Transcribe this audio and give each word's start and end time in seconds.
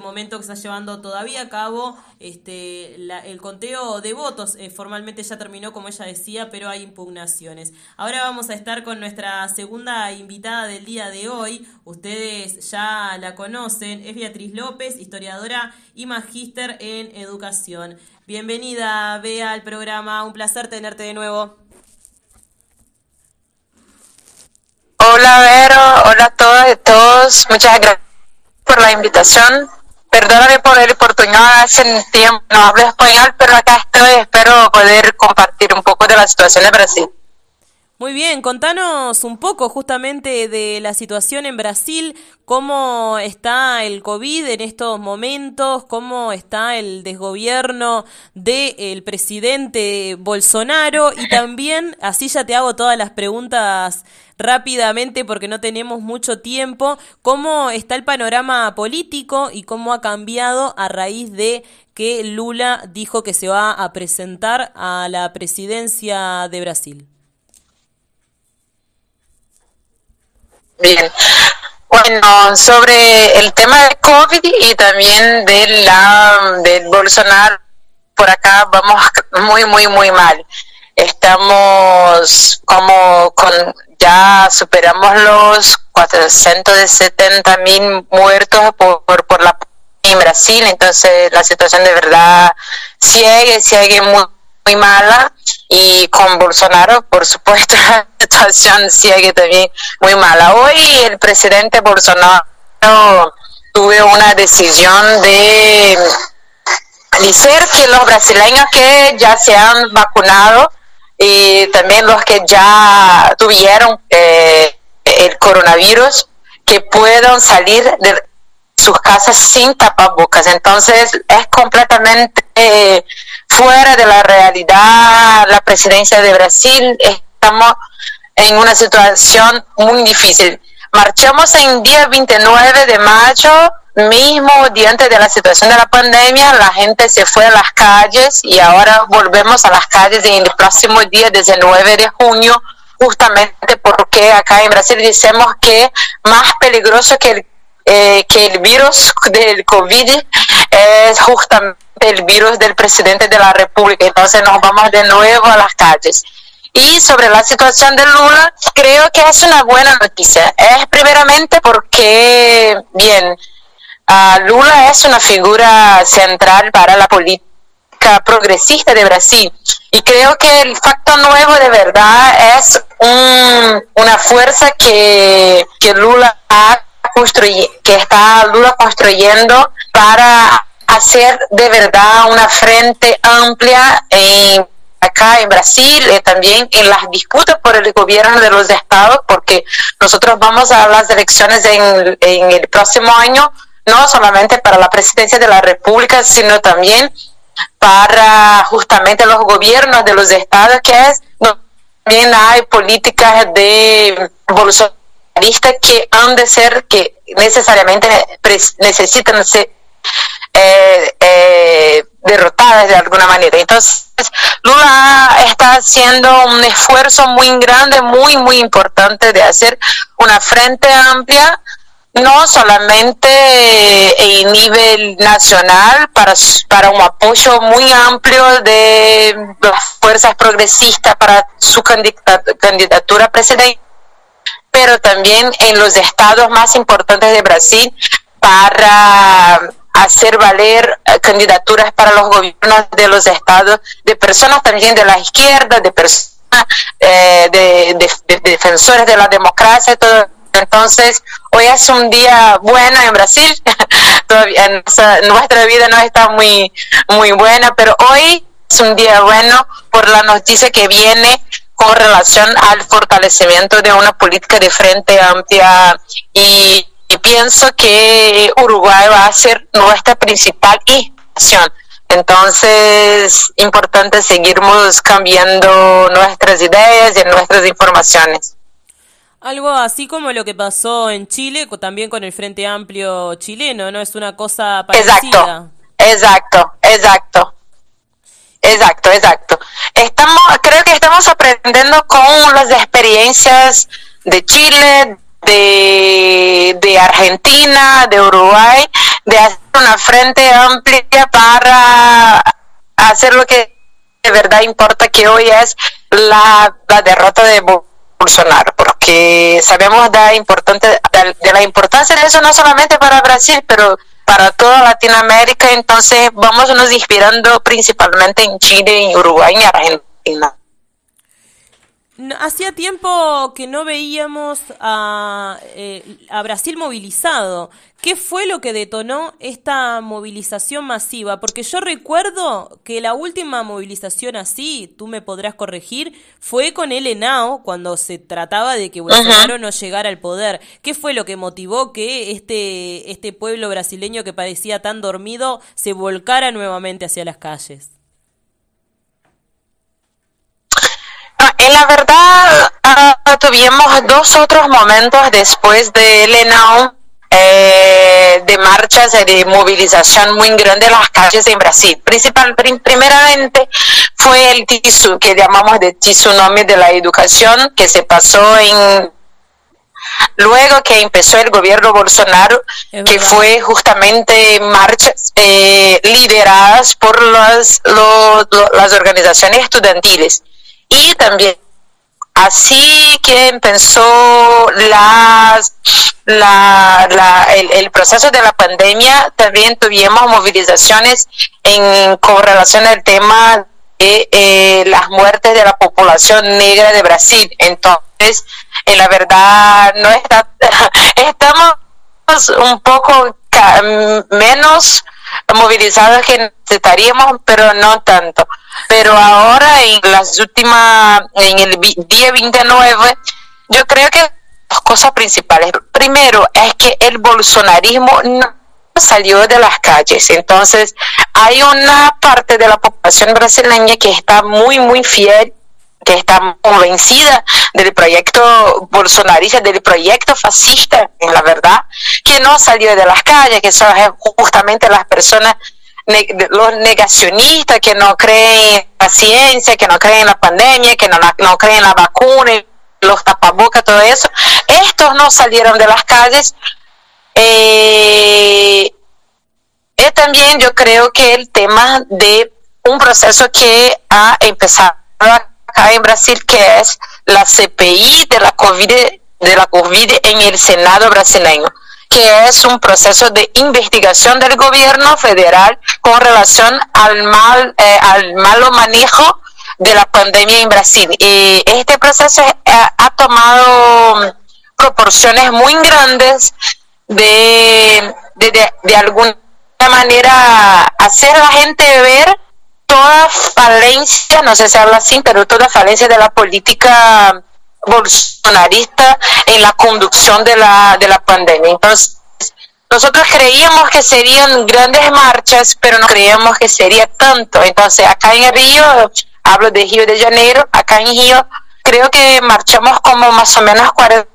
momento 0.00 0.36
que 0.38 0.42
está 0.42 0.54
llevando 0.54 1.00
todavía 1.00 1.42
a 1.42 1.48
cabo 1.48 1.96
este, 2.20 2.94
el 2.94 3.40
conteo 3.40 4.00
de 4.00 4.12
votos. 4.12 4.56
Eh, 4.58 4.70
formalmente 4.70 5.22
ya 5.22 5.38
terminó, 5.38 5.72
como 5.72 5.88
ella 5.88 6.04
decía, 6.04 6.50
pero 6.50 6.68
hay 6.68 6.82
impugnaciones. 6.82 7.72
Ahora 7.96 8.22
vamos 8.22 8.50
a 8.50 8.54
estar 8.54 8.84
con 8.84 9.00
nuestra 9.00 9.48
segunda 9.48 10.12
invitada 10.12 10.66
del 10.66 10.84
día 10.84 11.10
de 11.10 11.28
hoy. 11.28 11.68
Ustedes 11.84 12.70
ya 12.70 13.16
la 13.18 13.34
conocen. 13.34 14.04
Es 14.04 14.14
Beatriz 14.14 14.54
López, 14.54 14.98
historiadora 14.98 15.74
y 15.94 16.06
magíster 16.06 16.76
en 16.80 17.14
educación. 17.16 17.98
Bienvenida, 18.26 19.18
Bea, 19.18 19.52
al 19.52 19.62
programa. 19.62 20.24
Un 20.24 20.32
placer 20.32 20.68
tenerte 20.68 21.04
de 21.04 21.14
nuevo. 21.14 21.56
Hola, 24.98 25.38
Vero. 25.38 26.10
Hola 26.10 26.24
a 26.24 26.30
todas 26.30 26.72
y 26.72 26.76
todos. 26.76 27.46
Muchas 27.48 27.78
gracias 27.78 28.00
por 28.64 28.80
la 28.80 28.92
invitación. 28.92 29.68
Perdóname 30.10 30.58
por 30.60 30.78
el 30.78 30.90
oportunidad, 30.92 31.62
hace 31.62 32.04
tiempo 32.10 32.42
no 32.50 32.60
hablo 32.60 32.88
español, 32.88 33.34
pero 33.36 33.56
acá 33.56 33.76
estoy, 33.76 34.20
espero 34.20 34.70
poder 34.72 35.16
compartir 35.16 35.74
un 35.74 35.82
poco 35.82 36.06
de 36.06 36.16
la 36.16 36.26
situación 36.26 36.64
de 36.64 36.70
Brasil. 36.70 37.08
Muy 37.98 38.12
bien, 38.12 38.42
contanos 38.42 39.24
un 39.24 39.38
poco 39.38 39.70
justamente 39.70 40.48
de 40.48 40.80
la 40.82 40.92
situación 40.92 41.46
en 41.46 41.56
Brasil, 41.56 42.14
cómo 42.44 43.16
está 43.18 43.84
el 43.84 44.02
COVID 44.02 44.48
en 44.48 44.60
estos 44.60 45.00
momentos, 45.00 45.86
cómo 45.86 46.30
está 46.32 46.76
el 46.76 47.02
desgobierno 47.02 48.04
del 48.34 49.02
presidente 49.02 50.14
Bolsonaro 50.18 51.10
y 51.16 51.26
también, 51.30 51.96
así 52.02 52.28
ya 52.28 52.44
te 52.44 52.54
hago 52.54 52.76
todas 52.76 52.98
las 52.98 53.12
preguntas 53.12 54.04
rápidamente 54.36 55.24
porque 55.24 55.48
no 55.48 55.62
tenemos 55.62 56.02
mucho 56.02 56.40
tiempo, 56.40 56.98
cómo 57.22 57.70
está 57.70 57.94
el 57.94 58.04
panorama 58.04 58.74
político 58.74 59.48
y 59.50 59.62
cómo 59.62 59.94
ha 59.94 60.02
cambiado 60.02 60.74
a 60.76 60.88
raíz 60.88 61.32
de 61.32 61.64
que 61.94 62.22
Lula 62.24 62.90
dijo 62.92 63.22
que 63.22 63.32
se 63.32 63.48
va 63.48 63.72
a 63.72 63.94
presentar 63.94 64.70
a 64.74 65.08
la 65.08 65.32
presidencia 65.32 66.48
de 66.50 66.60
Brasil. 66.60 67.15
Bien. 70.78 71.10
Bueno, 71.88 72.56
sobre 72.56 73.38
el 73.38 73.52
tema 73.54 73.84
de 73.84 73.96
COVID 73.96 74.40
y 74.60 74.74
también 74.74 75.44
de 75.44 75.66
la 75.84 76.60
del 76.62 76.88
Bolsonaro, 76.88 77.58
por 78.14 78.28
acá 78.28 78.68
vamos 78.70 79.02
muy, 79.42 79.64
muy, 79.64 79.86
muy 79.88 80.10
mal. 80.10 80.44
Estamos 80.94 82.60
como 82.64 83.30
con 83.34 83.52
ya 83.98 84.48
superamos 84.50 85.22
los 85.22 85.78
470 85.92 87.56
mil 87.58 88.06
muertos 88.10 88.74
por, 88.76 89.04
por, 89.04 89.42
la 89.42 89.56
en 90.02 90.18
Brasil, 90.18 90.64
entonces 90.66 91.32
la 91.32 91.42
situación 91.42 91.82
de 91.82 91.92
verdad 91.94 92.54
sigue, 93.00 93.60
sigue 93.60 94.00
muy, 94.02 94.24
muy 94.66 94.76
mala 94.76 95.32
y 95.68 96.08
con 96.08 96.38
Bolsonaro, 96.38 97.02
por 97.02 97.24
supuesto, 97.24 97.76
la 97.88 98.06
situación 98.18 98.90
sigue 98.90 99.32
también 99.32 99.70
muy 100.00 100.14
mala. 100.16 100.54
Hoy 100.54 101.02
el 101.04 101.18
presidente 101.18 101.80
Bolsonaro 101.80 102.44
tuvo 103.72 104.12
una 104.12 104.34
decisión 104.34 105.22
de 105.22 105.98
decir 107.20 107.58
que 107.72 107.86
los 107.88 108.04
brasileños 108.04 108.66
que 108.72 109.14
ya 109.18 109.36
se 109.36 109.56
han 109.56 109.92
vacunado 109.92 110.70
y 111.16 111.66
también 111.68 112.06
los 112.06 112.22
que 112.24 112.42
ya 112.46 113.34
tuvieron 113.38 114.00
eh, 114.10 114.78
el 115.04 115.38
coronavirus, 115.38 116.28
que 116.64 116.80
puedan 116.80 117.40
salir 117.40 117.84
de 118.00 118.22
sus 118.76 119.00
casas 119.00 119.36
sin 119.36 119.74
tapabocas. 119.74 120.46
Entonces 120.48 121.10
es 121.28 121.46
completamente 121.48 123.04
fuera 123.48 123.96
de 123.96 124.06
la 124.06 124.22
realidad 124.22 125.46
la 125.48 125.60
presidencia 125.60 126.20
de 126.20 126.32
Brasil. 126.34 126.96
Estamos 127.00 127.74
en 128.34 128.56
una 128.58 128.74
situación 128.74 129.64
muy 129.78 130.04
difícil. 130.04 130.60
Marchamos 130.92 131.54
en 131.54 131.82
día 131.82 132.06
29 132.06 132.86
de 132.86 132.98
mayo 132.98 133.72
mismo 133.96 134.52
diante 134.74 135.08
de 135.08 135.18
la 135.18 135.28
situación 135.28 135.70
de 135.70 135.76
la 135.76 135.86
pandemia, 135.86 136.52
la 136.54 136.72
gente 136.72 137.08
se 137.08 137.24
fue 137.24 137.46
a 137.46 137.50
las 137.50 137.72
calles 137.72 138.40
y 138.42 138.58
ahora 138.58 139.06
volvemos 139.08 139.64
a 139.64 139.70
las 139.70 139.86
calles 139.86 140.22
en 140.24 140.42
el 140.42 140.52
próximo 140.56 141.00
día, 141.04 141.30
desde 141.30 141.54
el 141.54 141.60
9 141.60 141.96
de 141.96 142.08
junio, 142.10 142.62
justamente 143.00 143.78
porque 143.78 144.32
acá 144.32 144.62
en 144.62 144.70
Brasil 144.70 144.98
decimos 144.98 145.46
que 145.60 145.90
más 146.24 146.52
peligroso 146.60 147.16
que 147.18 147.30
el, 147.30 147.46
eh, 147.86 148.26
que 148.28 148.46
el 148.46 148.58
virus 148.58 149.12
del 149.30 149.64
COVID 149.64 150.10
es 150.70 151.20
justamente 151.20 151.78
el 152.00 152.24
virus 152.24 152.58
del 152.58 152.74
presidente 152.74 153.28
de 153.28 153.38
la 153.38 153.52
República. 153.52 154.06
Entonces 154.06 154.42
nos 154.42 154.60
vamos 154.60 154.90
de 154.90 155.04
nuevo 155.04 155.46
a 155.46 155.56
las 155.56 155.74
calles. 155.74 156.24
Y 156.72 157.00
sobre 157.00 157.30
la 157.30 157.42
situación 157.42 157.96
de 157.96 158.04
Lula, 158.04 158.52
creo 158.74 159.08
que 159.12 159.22
es 159.22 159.42
una 159.44 159.62
buena 159.62 159.96
noticia. 160.00 160.52
Es 160.56 160.86
primeramente 160.88 161.60
porque, 161.62 162.76
bien, 162.92 163.36
Lula 164.46 164.90
es 164.90 165.04
una 165.04 165.20
figura 165.20 166.02
central 166.04 166.70
para 166.72 166.96
la 166.96 167.08
política 167.08 167.46
progresista 168.24 168.94
de 168.94 169.04
Brasil 169.04 169.52
y 169.90 170.02
creo 170.02 170.36
que 170.36 170.62
el 170.62 170.76
facto 170.76 171.16
nuevo 171.16 171.54
de 171.54 171.70
verdad 171.70 172.58
es 172.58 172.82
un, 172.98 173.84
una 173.94 174.18
fuerza 174.18 174.70
que, 174.72 175.66
que 175.80 175.94
Lula 175.94 176.38
ha 176.48 176.85
que 177.82 177.94
está 177.94 178.46
Lula 178.46 178.74
construyendo 178.78 179.72
para 179.90 180.66
hacer 180.86 181.38
de 181.50 181.68
verdad 181.70 182.30
una 182.30 182.48
frente 182.48 183.18
amplia 183.22 184.04
en 184.10 184.66
acá 185.00 185.40
en 185.40 185.48
Brasil 185.48 186.04
y 186.14 186.20
también 186.20 186.68
en 186.72 186.88
las 186.88 187.08
disputas 187.10 187.58
por 187.62 187.76
el 187.76 187.92
gobierno 187.92 188.40
de 188.40 188.50
los 188.50 188.68
estados, 188.68 189.20
porque 189.26 189.64
nosotros 190.00 190.38
vamos 190.38 190.70
a 190.72 190.88
las 190.88 191.08
elecciones 191.10 191.64
en, 191.64 192.18
el 192.50 192.68
próximo 192.68 193.14
año 193.16 193.50
no 193.86 194.08
solamente 194.08 194.58
para 194.58 194.78
la 194.78 194.90
presidencia 194.90 195.38
de 195.38 195.46
la 195.46 195.60
República, 195.60 196.24
sino 196.24 196.60
también 196.60 197.12
para 197.78 198.64
justamente 198.64 199.24
los 199.26 199.38
gobiernos 199.38 200.04
de 200.04 200.14
los 200.14 200.30
estados, 200.30 200.80
que 200.82 200.92
es, 201.08 201.22
también 202.02 202.32
hay 202.34 202.62
políticas 202.62 203.46
de 203.54 204.30
bolsonaristas 205.36 205.74
que 205.80 206.08
han 206.10 206.36
de 206.36 206.46
ser, 206.46 206.86
que 206.86 207.20
necesariamente 207.36 208.08
necesitan 208.78 209.44
ser 209.44 209.70
eh, 210.52 211.16
eh, 211.20 212.04
derrotadas 212.22 212.88
de 212.88 212.96
alguna 212.96 213.26
manera. 213.26 213.58
Entonces, 213.58 214.06
Lula 214.62 215.36
está 215.46 215.76
haciendo 215.76 216.46
un 216.46 216.64
esfuerzo 216.64 217.26
muy 217.28 217.48
grande, 217.58 218.00
muy, 218.02 218.36
muy 218.38 218.58
importante 218.58 219.32
de 219.32 219.42
hacer 219.42 219.78
una 220.18 220.40
frente 220.40 220.90
amplia 220.92 221.60
no 222.14 222.48
solamente 222.48 223.28
en 224.40 224.50
nivel 224.50 225.16
nacional 225.18 226.08
para, 226.14 226.32
para 226.66 226.88
un 226.88 227.00
apoyo 227.02 227.60
muy 227.60 227.92
amplio 227.92 228.62
de 228.62 229.36
las 229.60 229.84
fuerzas 230.00 230.34
progresistas 230.34 231.14
para 231.16 231.46
su 231.58 231.82
candidatura 231.82 233.30
presidencial, 233.30 233.78
pero 234.76 234.98
también 234.98 235.50
en 235.60 235.78
los 235.78 235.96
estados 235.96 236.50
más 236.50 236.76
importantes 236.76 237.32
de 237.32 237.40
Brasil 237.40 237.94
para 238.38 239.72
hacer 239.94 240.36
valer 240.36 241.00
eh, 241.06 241.18
candidaturas 241.18 241.92
para 241.92 242.12
los 242.12 242.28
gobiernos 242.28 242.84
de 242.94 243.08
los 243.08 243.26
estados, 243.26 243.80
de 244.04 244.16
personas 244.16 244.62
también 244.62 244.94
de 244.94 245.06
la 245.06 245.18
izquierda, 245.18 245.80
de 245.80 245.90
personas 245.92 246.66
eh, 247.00 247.48
de, 247.50 248.10
de, 248.28 248.40
defensores 248.40 249.06
de 249.06 249.16
la 249.16 249.28
democracia, 249.28 249.96
entonces, 250.52 251.22
hoy 251.52 251.64
es 251.66 251.88
un 251.88 252.08
día 252.08 252.58
bueno 252.62 253.00
en 253.02 253.12
Brasil. 253.12 253.62
Todavía 254.26 254.82
nuestra 255.26 255.64
vida 255.66 255.88
no 255.88 255.98
está 255.98 256.30
muy, 256.30 256.72
muy 257.08 257.32
buena, 257.32 257.74
pero 257.74 257.94
hoy 258.10 258.46
es 258.68 258.80
un 258.80 258.96
día 258.96 259.20
bueno 259.22 259.66
por 259.90 260.08
la 260.08 260.22
noticia 260.22 260.70
que 260.70 260.88
viene 260.88 261.42
con 261.76 261.94
relación 261.94 262.48
al 262.70 262.82
fortalecimiento 262.82 263.80
de 263.82 263.92
una 263.92 264.16
política 264.16 264.58
de 264.58 264.70
frente 264.70 265.20
amplia 265.20 266.00
y, 266.32 266.84
pienso 267.22 267.74
que 267.76 268.50
Uruguay 268.62 269.08
va 269.08 269.26
a 269.26 269.32
ser 269.32 269.68
nuestra 269.72 270.16
principal 270.16 270.78
inspiración. 270.86 271.72
Entonces, 272.08 273.52
importante 273.56 274.22
seguirnos 274.22 275.02
cambiando 275.02 276.08
nuestras 276.10 276.60
ideas 276.62 277.16
y 277.16 277.28
nuestras 277.28 277.66
informaciones. 277.66 278.56
Algo 279.40 279.70
así 279.70 280.06
como 280.06 280.32
lo 280.32 280.44
que 280.44 280.54
pasó 280.54 281.10
en 281.10 281.26
Chile, 281.26 281.68
también 281.80 282.10
con 282.10 282.24
el 282.24 282.32
Frente 282.32 282.66
Amplio 282.66 283.34
chileno, 283.34 283.90
¿no? 283.90 284.00
Es 284.00 284.14
una 284.14 284.36
cosa 284.36 284.84
parecida. 284.86 285.16
Exacto, 285.18 285.70
exacto, 285.98 286.72
exacto, 286.82 287.54
exacto. 289.12 289.58
Estamos, 289.94 290.42
creo 290.62 290.82
que 290.84 290.92
estamos 290.92 291.26
aprendiendo 291.28 292.06
con 292.06 292.54
las 292.54 292.70
experiencias 292.70 293.88
de 294.24 294.44
Chile, 294.44 295.18
de, 295.42 296.78
de 296.80 296.98
Argentina, 296.98 298.06
de 298.10 298.20
Uruguay, 298.20 298.88
de 299.24 299.38
hacer 299.38 299.58
una 299.74 299.98
frente 299.98 300.52
amplia 300.52 301.26
para 301.30 302.42
hacer 302.96 303.34
lo 303.34 303.46
que 303.46 303.76
de 304.26 304.32
verdad 304.32 304.62
importa, 304.62 305.08
que 305.08 305.28
hoy 305.28 305.44
es 305.44 305.76
la, 306.10 306.76
la 306.88 307.02
derrota 307.02 307.44
de 307.44 307.60
Bolsonaro, 308.18 308.74
porque 308.76 309.60
sabemos 309.62 310.10
de, 310.10 310.34
importante, 310.34 310.88
de 310.88 311.52
la 311.52 311.62
importancia 311.62 312.16
de 312.16 312.26
eso 312.26 312.40
no 312.40 312.52
solamente 312.52 312.98
para 312.98 313.20
Brasil, 313.20 313.62
pero 313.66 313.96
para 314.26 314.50
toda 314.50 314.82
Latinoamérica, 314.82 315.72
entonces 315.72 316.30
vamos 316.34 316.68
nos 316.74 316.92
inspirando 316.92 317.60
principalmente 317.60 318.42
en 318.42 318.58
Chile, 318.58 319.10
en 319.10 319.16
Uruguay 319.16 319.54
y 319.56 319.64
Argentina. 319.64 320.54
Hacía 322.40 322.72
tiempo 322.72 323.52
que 323.54 323.66
no 323.66 323.84
veíamos 323.84 324.60
a, 324.80 325.58
eh, 325.74 326.02
a, 326.30 326.42
Brasil 326.42 326.78
movilizado. 326.78 327.68
¿Qué 328.00 328.16
fue 328.16 328.46
lo 328.46 328.62
que 328.62 328.72
detonó 328.72 329.34
esta 329.38 330.00
movilización 330.00 330.86
masiva? 330.86 331.40
Porque 331.40 331.62
yo 331.62 331.80
recuerdo 331.80 332.80
que 332.84 333.02
la 333.02 333.12
última 333.12 333.62
movilización 333.64 334.36
así, 334.36 334.94
tú 334.96 335.08
me 335.08 335.20
podrás 335.20 335.56
corregir, 335.56 336.18
fue 336.40 336.72
con 336.72 336.90
el 336.90 337.06
ENAO 337.06 337.62
cuando 337.62 337.98
se 337.98 338.18
trataba 338.18 338.76
de 338.76 338.90
que 338.90 339.02
Bolsonaro 339.02 339.58
no 339.58 339.68
llegara 339.68 340.08
al 340.08 340.18
poder. 340.18 340.62
¿Qué 340.80 340.94
fue 340.94 341.12
lo 341.12 341.26
que 341.26 341.36
motivó 341.36 341.92
que 341.92 342.30
este, 342.30 343.10
este 343.10 343.34
pueblo 343.34 343.68
brasileño 343.68 344.24
que 344.24 344.32
parecía 344.32 344.80
tan 344.80 345.02
dormido 345.02 345.60
se 345.74 345.92
volcara 345.92 346.50
nuevamente 346.50 347.04
hacia 347.04 347.26
las 347.26 347.36
calles? 347.36 347.95
En 351.58 351.72
la 351.72 351.86
verdad, 351.86 352.72
uh, 352.84 353.36
tuvimos 353.38 354.06
dos 354.06 354.36
otros 354.36 354.68
momentos 354.68 355.30
después 355.30 355.92
de 355.92 356.26
Lenao 356.28 356.96
eh, 357.28 358.42
de 358.46 358.58
marchas 358.58 359.12
y 359.14 359.24
de 359.24 359.44
movilización 359.44 360.36
muy 360.36 360.48
grande 360.50 360.86
en 360.86 360.92
las 360.92 361.10
calles 361.10 361.46
en 361.48 361.58
Brasil. 361.58 362.00
Principal, 362.04 362.54
primeramente 362.54 363.68
fue 364.14 364.52
el 364.52 364.64
TISU, 364.64 365.18
que 365.18 365.34
llamamos 365.34 365.80
de 365.80 365.92
tsunami 365.94 366.64
de 366.64 366.76
la 366.76 366.92
educación, 366.92 367.72
que 367.76 367.88
se 367.88 368.04
pasó 368.04 368.58
en 368.58 369.12
luego 370.36 370.82
que 370.82 371.00
empezó 371.00 371.38
el 371.38 371.50
gobierno 371.50 371.92
Bolsonaro, 371.92 372.62
que 372.90 373.18
fue 373.18 373.60
justamente 373.60 374.60
marchas 374.60 375.32
eh, 375.34 376.00
lideradas 376.04 376.94
por 376.94 377.20
las, 377.22 377.82
las 377.84 378.92
organizaciones 378.92 379.60
estudiantiles 379.60 380.42
y 380.88 381.14
también 381.14 381.56
así 382.36 383.18
que 383.22 383.48
empezó 383.48 384.70
las, 384.90 385.74
la, 386.26 387.48
el, 387.72 387.90
proceso 387.90 388.30
de 388.30 388.42
la 388.42 388.52
pandemia, 388.52 389.32
también 389.36 389.76
tuvimos 389.76 390.28
movilizaciones 390.28 391.28
en, 391.62 392.16
con 392.18 392.42
relación 392.42 392.86
al 392.86 393.02
tema 393.02 393.66
de 393.98 394.28
eh, 394.30 394.84
las 394.86 395.08
muertes 395.08 395.54
de 395.54 395.64
la 395.64 395.76
población 395.78 396.46
negra 396.58 396.92
de 396.92 397.02
Brasil. 397.02 397.50
Entonces, 397.58 398.44
en 398.84 398.98
la 398.98 399.08
verdad, 399.08 399.94
no 399.96 400.10
está, 400.10 400.50
estamos 401.16 402.50
un 402.58 402.80
poco 402.80 403.36
menos 404.30 405.04
movilizados 405.54 406.24
que 406.26 406.38
necesitaríamos, 406.38 407.40
pero 407.44 407.74
no 407.74 408.02
tanto. 408.02 408.46
Pero 408.88 409.12
ahora 409.12 409.82
en 409.84 410.00
las 410.10 410.38
últimas, 410.38 411.22
en 411.34 411.58
el 411.58 411.80
día 412.08 412.32
29, 412.32 413.18
yo 413.68 413.86
creo 413.86 414.10
que 414.10 414.20
las 414.68 414.80
cosas 414.80 415.12
principales. 415.12 415.72
Primero 415.92 416.48
es 416.52 416.74
que 416.74 416.96
el 417.00 417.18
bolsonarismo 417.18 418.22
no 418.24 418.54
salió 418.94 419.46
de 419.46 419.58
las 419.58 419.78
calles. 419.80 420.28
Entonces, 420.30 420.94
hay 421.32 421.62
una 421.62 422.16
parte 422.20 422.58
de 422.58 422.68
la 422.68 422.78
población 422.78 423.34
brasileña 423.34 423.96
que 423.96 424.10
está 424.10 424.42
muy, 424.42 424.78
muy 424.78 425.04
fiel 425.04 425.52
que 426.06 426.14
está 426.14 426.56
convencida 426.60 427.44
del 427.74 427.92
proyecto 427.92 428.86
bolsonarista, 428.92 429.60
del 429.60 429.82
proyecto 429.82 430.36
fascista, 430.36 431.10
en 431.18 431.34
la 431.34 431.42
verdad, 431.42 431.80
que 432.22 432.38
no 432.38 432.60
salió 432.60 432.94
de 432.94 433.04
las 433.04 433.24
calles, 433.24 433.60
que 433.60 433.72
son 433.72 433.92
justamente 434.36 434.88
las 434.88 435.04
personas, 435.06 435.56
los 436.06 436.76
negacionistas 436.76 437.80
que 437.80 437.96
no 437.96 438.16
creen 438.16 438.76
en 438.76 438.88
la 439.00 439.08
ciencia, 439.08 439.76
que 439.76 439.88
no 439.88 439.98
creen 439.98 440.20
en 440.20 440.26
la 440.26 440.38
pandemia, 440.38 440.94
que 440.94 441.08
no, 441.08 441.18
no 441.38 441.58
creen 441.58 441.78
en 441.78 441.82
la 441.82 441.94
vacuna, 441.94 442.52
los 443.00 443.24
tapabocas, 443.24 443.82
todo 443.82 444.00
eso. 444.02 444.30
Estos 444.68 445.12
no 445.14 445.28
salieron 445.32 445.76
de 445.76 445.88
las 445.88 446.04
calles. 446.04 446.54
Eh, 447.34 448.92
y 449.96 450.10
también 450.12 450.60
yo 450.60 450.72
creo 450.72 451.10
que 451.10 451.34
el 451.34 451.50
tema 451.50 452.00
de 452.08 452.52
un 452.84 453.00
proceso 453.00 453.50
que 453.50 454.00
ha 454.08 454.36
empezado 454.38 454.94
a 455.18 455.55
en 455.76 456.02
Brasil, 456.02 456.44
que 456.44 456.80
es 456.80 456.98
la 457.24 457.44
CPI 457.44 458.26
de 458.28 458.40
la 458.40 458.52
COVID, 458.52 458.88
de 458.88 459.56
la 459.56 459.66
COVID 459.66 460.12
en 460.22 460.40
el 460.42 460.58
Senado 460.58 461.10
brasileño 461.10 461.66
que 462.08 462.46
es 462.46 462.64
un 462.64 462.78
proceso 462.78 463.30
de 463.30 463.50
investigación 463.54 464.38
del 464.38 464.56
gobierno 464.56 465.16
federal 465.16 465.78
con 466.00 466.20
relación 466.20 466.78
al 466.92 467.24
mal 467.24 467.74
eh, 467.76 467.98
al 468.00 468.34
malo 468.34 468.70
manejo 468.70 469.40
de 469.78 469.94
la 469.94 470.06
pandemia 470.06 470.62
en 470.62 470.68
Brasil. 470.68 471.10
Y 471.18 471.62
este 471.66 471.98
proceso 471.98 472.42
eh, 472.42 472.72
ha 472.96 473.10
tomado 473.16 474.36
proporciones 474.76 475.50
muy 475.52 475.74
grandes 475.74 476.54
de, 477.08 478.14
de, 478.36 478.72
de 478.82 478.96
alguna 478.96 479.36
manera 479.90 480.84
hacer 480.98 481.34
a 481.34 481.38
la 481.38 481.48
gente 481.48 481.84
ver 482.00 482.38
toda 482.86 483.28
falencia, 483.28 484.42
no 484.42 484.54
sé 484.56 484.68
si 484.68 484.78
habla 484.78 484.98
así, 484.98 485.20
pero 485.22 485.46
toda 485.46 485.68
falencia 485.68 486.08
de 486.08 486.18
la 486.18 486.30
política 486.30 487.42
bolsonarista 487.86 489.18
en 489.46 489.62
la 489.62 489.72
conducción 489.72 490.44
de 490.44 490.56
la, 490.56 490.96
de 490.98 491.08
la 491.08 491.18
pandemia. 491.18 491.70
Entonces, 491.70 492.18
nosotros 492.90 493.26
creíamos 493.30 493.90
que 493.90 494.02
serían 494.02 494.66
grandes 494.66 495.10
marchas, 495.10 495.76
pero 495.80 495.98
no 495.98 496.06
creíamos 496.06 496.56
que 496.58 496.68
sería 496.68 497.06
tanto. 497.06 497.62
Entonces, 497.62 498.06
acá 498.06 498.34
en 498.34 498.52
Río, 498.54 499.12
hablo 499.42 499.70
de 499.70 499.84
Río 499.84 500.06
de 500.06 500.18
Janeiro, 500.18 500.68
acá 500.72 501.00
en 501.00 501.08
Río, 501.08 501.46
creo 501.82 502.10
que 502.10 502.40
marchamos 502.42 503.00
como 503.00 503.30
más 503.32 503.56
o 503.56 503.62
menos 503.62 503.92
40 503.92 504.28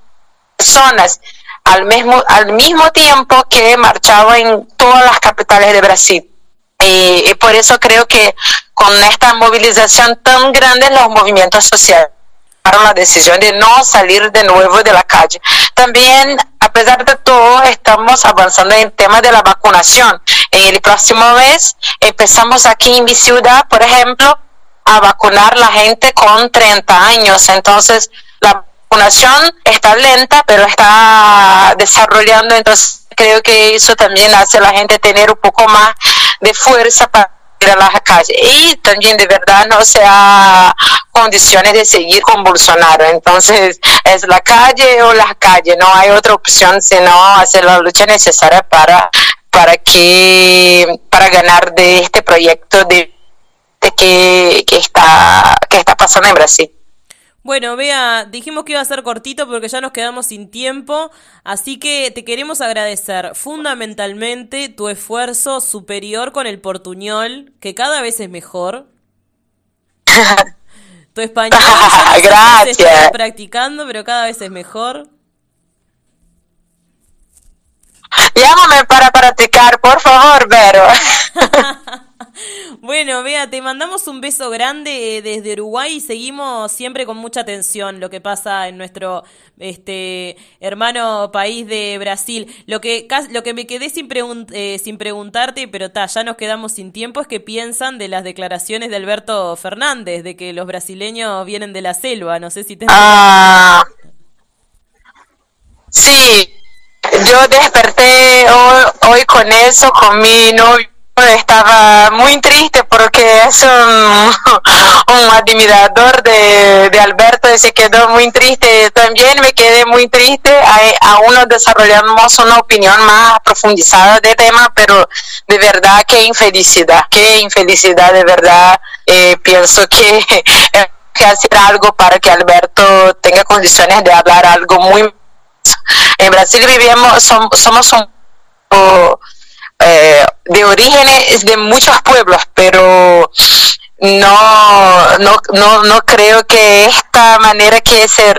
personas 0.57 1.19
al 1.63 1.86
mismo, 1.86 2.21
al 2.27 2.53
mismo 2.53 2.92
tiempo 2.92 3.44
que 3.50 3.77
marchaba 3.77 4.38
en 4.38 4.68
todas 4.77 5.06
las 5.06 5.19
capitales 5.19 5.74
de 5.74 5.81
Brasil. 5.81 6.31
Y, 6.83 7.33
por 7.36 7.54
eso 7.56 7.79
creo 7.79 8.08
que 8.08 8.36
con 8.74 8.94
esta 9.03 9.34
movilización 9.36 10.20
tan 10.24 10.51
grande 10.51 10.89
los 10.89 11.10
movimientos 11.10 11.65
sociales 11.65 12.10
tomaron 12.63 12.84
la 12.84 12.94
decisión 12.94 13.39
de 13.39 13.53
no 13.53 13.84
salir 13.84 14.32
de 14.32 14.44
nuevo 14.44 14.82
de 14.84 14.94
la 14.94 15.03
calle. 15.03 15.41
También, 15.74 16.38
a 16.60 16.72
pesar 16.72 17.03
de 17.03 17.15
todo, 17.17 17.63
estamos 17.63 18.24
avanzando 18.25 18.75
en 18.75 18.82
el 18.84 18.91
tema 18.91 19.22
de 19.22 19.32
la 19.32 19.41
vacunación. 19.41 20.22
En 20.51 20.75
el 20.75 20.82
próximo 20.82 21.34
mes 21.34 21.75
empezamos 22.00 22.65
aquí 22.65 22.96
en 22.96 23.06
mi 23.06 23.15
ciudad, 23.15 23.67
por 23.67 23.82
ejemplo, 23.82 24.38
a 24.86 25.00
vacunar 25.00 25.58
la 25.58 25.67
gente 25.67 26.13
con 26.13 26.51
30 26.51 27.08
años. 27.08 27.50
Entonces, 27.50 28.12
la 28.39 28.65
vacunación 28.89 29.56
está 29.63 29.96
lenta, 29.96 30.44
pero 30.46 30.63
está 30.65 31.74
desarrollando. 31.77 32.56
Entonces, 32.56 33.00
creo 33.15 33.41
que 33.41 33.75
eso 33.75 33.96
también 33.96 34.34
hace 34.34 34.58
a 34.58 34.62
la 34.62 34.72
gente 34.72 35.00
tener 35.00 35.30
un 35.30 35.38
poco 35.38 35.68
más 35.68 35.94
de 36.39 36.53
fuerza 36.53 37.08
para 37.10 37.32
ir 37.60 37.70
a 37.70 37.75
las 37.75 38.01
calles 38.01 38.36
y 38.41 38.75
también 38.77 39.18
de 39.18 39.27
verdad 39.27 39.68
no 39.68 39.84
sea 39.86 40.74
condiciones 41.12 41.74
de 41.74 41.86
seguir 41.86 42.22
con 42.24 42.44
Bolsonaro. 42.44 43.06
Entonces 43.06 43.80
es 44.03 44.27
la 44.27 44.39
calle 44.41 45.03
o 45.03 45.13
la 45.13 45.36
calle, 45.36 45.75
no 45.77 45.94
hay 45.94 46.10
otra 46.10 46.34
opción 46.34 46.82
sino 46.82 47.25
hacer 47.36 47.63
la 47.65 47.80
lucha 47.80 48.06
necesaria 48.06 48.63
para 48.63 49.10
para 49.50 49.77
que 49.77 50.88
para 51.10 51.30
ganar 51.30 51.74
de 51.75 52.00
este 52.00 52.24
proyecto 52.24 52.86
de, 52.86 53.13
de 53.82 53.91
que, 53.91 54.63
que 54.65 54.77
está 54.77 55.58
que 55.70 55.77
está 55.77 55.96
pasando 55.96 56.30
en 56.30 56.36
Brasil. 56.36 56.81
Bueno, 57.43 57.75
vea, 57.75 58.25
dijimos 58.25 58.65
que 58.65 58.74
iba 58.74 58.81
a 58.81 58.86
ser 58.86 59.01
cortito 59.01 59.48
porque 59.48 59.67
ya 59.67 59.81
nos 59.81 59.91
quedamos 59.91 60.27
sin 60.27 60.51
tiempo, 60.51 61.10
así 61.43 61.79
que 61.79 62.12
te 62.12 62.24
queremos 62.24 62.62
agradecer 62.62 63.31
fundamentalmente 63.33 64.69
tu 64.69 64.89
esfuerzo 64.89 65.60
superior 65.60 66.33
con 66.33 66.45
el 66.45 66.60
portuñol, 66.62 67.53
que 67.60 67.74
cada 67.74 68.01
vez 68.01 68.19
es 68.19 68.29
mejor. 68.29 68.88
tu 71.13 71.21
español 71.21 71.60
Gracias. 72.24 73.12
practicando, 73.12 73.88
pero 73.88 74.03
cada 74.03 74.25
vez 74.25 74.39
es 74.39 74.51
mejor. 74.51 75.10
Llámame 78.36 78.86
para 78.86 79.10
practicar, 79.10 79.79
por 79.81 80.00
favor, 80.00 80.48
Vero. 80.48 80.83
bueno. 82.81 83.24
Vea, 83.24 83.50
te 83.50 83.62
mandamos 83.62 84.07
un 84.07 84.21
beso 84.21 84.50
grande 84.50 85.21
desde 85.24 85.53
Uruguay 85.53 85.95
y 85.95 86.01
seguimos 86.01 86.71
siempre 86.71 87.05
con 87.05 87.17
mucha 87.17 87.41
atención 87.41 88.00
lo 88.00 88.10
que 88.10 88.21
pasa 88.21 88.67
en 88.67 88.77
nuestro 88.77 89.24
este 89.60 90.38
hermano 90.60 91.31
país 91.31 91.67
de 91.67 91.98
Brasil. 92.00 92.53
Lo 92.65 92.81
que 92.81 93.07
lo 93.31 93.43
que 93.43 93.53
me 93.53 93.67
quedé 93.67 93.89
sin 93.89 94.10
eh, 94.51 94.79
sin 94.83 94.98
preguntarte, 94.98 95.67
pero 95.67 95.91
ta, 95.91 96.05
ya 96.05 96.24
nos 96.24 96.38
quedamos 96.38 96.74
sin 96.74 96.91
tiempo 96.91 97.21
es 97.21 97.27
qué 97.27 97.39
piensan 97.39 97.98
de 97.98 98.07
las 98.07 98.24
declaraciones 98.24 98.89
de 98.89 98.95
Alberto 98.95 99.55
Fernández 99.55 100.24
de 100.24 100.36
que 100.36 100.53
los 100.53 100.65
brasileños 100.65 101.45
vienen 101.45 101.74
de 101.74 101.81
la 101.81 101.93
selva, 101.93 102.39
no 102.39 102.50
sé 102.50 102.63
si 102.63 102.75
te 102.75 102.86
Ah. 102.89 103.83
Sí, 105.89 106.53
yo 107.29 107.48
desperté 107.50 108.45
hoy, 108.50 108.83
hoy 109.10 109.25
con 109.25 109.48
eso 109.51 109.91
con 109.91 110.19
mi 110.21 110.53
novio 110.53 110.90
estaba 111.24 112.12
muy 112.12 112.40
triste 112.42 112.84
porque 112.84 113.42
es 113.48 113.63
un, 113.63 115.32
admirador 115.32 116.22
de, 116.24 116.90
de, 116.90 117.00
Alberto 117.00 117.54
y 117.54 117.58
se 117.58 117.74
quedó 117.74 118.10
muy 118.10 118.32
triste. 118.32 118.92
También 118.92 119.40
me 119.42 119.54
quedé 119.54 119.86
muy 119.86 120.08
triste. 120.08 120.54
Aún 121.01 121.34
no 121.34 121.46
desarrollamos 121.46 122.38
una 122.40 122.60
opinión 122.60 123.06
más 123.06 123.40
profundizada 123.44 124.20
del 124.20 124.36
tema, 124.36 124.72
pero 124.75 125.08
de 125.48 125.58
verdad 125.58 126.04
qué 126.08 126.24
infelicidad, 126.24 127.04
qué 127.10 127.40
infelicidad 127.40 128.13
de 128.13 128.24
verdad. 128.24 128.80
Eh, 129.06 129.38
pienso 129.44 129.88
que 129.88 130.25
que 131.13 131.25
hacer 131.25 131.56
algo 131.56 131.94
para 131.94 132.20
que 132.20 132.30
Alberto 132.30 133.13
tenga 133.16 133.44
condiciones 133.44 134.04
de 134.04 134.12
hablar 134.13 134.46
algo 134.46 134.80
muy... 134.80 135.13
En 136.18 136.32
Brasil 136.32 136.66
vivimos, 136.66 137.24
somos 137.24 137.94
un 137.94 138.10
eh, 139.84 140.26
de 140.46 140.66
orígenes 140.66 141.46
de 141.46 141.58
muchos 141.58 142.02
pueblos, 142.02 142.42
pero 142.54 143.30
no, 144.00 145.18
no, 145.20 145.38
no, 145.54 145.84
no 145.84 146.02
creo 146.02 146.46
que 146.46 146.86
esta 146.86 147.40
manera 147.40 147.82
que 147.82 148.08
se, 148.08 148.34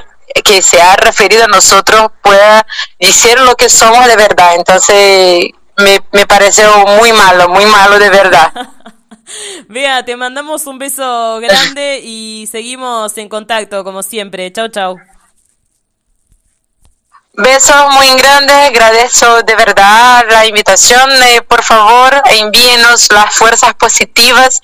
que 0.44 0.62
se 0.62 0.80
ha 0.80 0.96
referido 0.96 1.44
a 1.44 1.48
nosotros 1.48 2.10
pueda 2.22 2.66
decir 2.98 3.38
lo 3.40 3.54
que 3.56 3.68
somos 3.68 4.06
de 4.06 4.16
verdad. 4.16 4.54
Entonces 4.56 5.50
me, 5.76 6.00
me 6.12 6.26
pareció 6.26 6.68
muy 6.98 7.12
malo, 7.12 7.48
muy 7.48 7.66
malo 7.66 7.98
de 7.98 8.10
verdad. 8.10 8.52
Vea, 9.68 10.04
te 10.04 10.16
mandamos 10.16 10.66
un 10.66 10.78
beso 10.78 11.38
grande 11.40 12.00
y 12.02 12.46
seguimos 12.50 13.16
en 13.18 13.28
contacto 13.28 13.84
como 13.84 14.02
siempre. 14.02 14.52
Chau, 14.52 14.68
chau. 14.68 14.96
Besos 17.34 17.94
muy 17.94 18.08
grandes, 18.18 18.54
agradezco 18.54 19.42
de 19.42 19.56
verdad 19.56 20.22
la 20.28 20.44
invitación. 20.44 21.10
Eh, 21.22 21.40
por 21.40 21.62
favor, 21.62 22.20
envíenos 22.26 23.10
las 23.10 23.34
fuerzas 23.34 23.72
positivas 23.72 24.60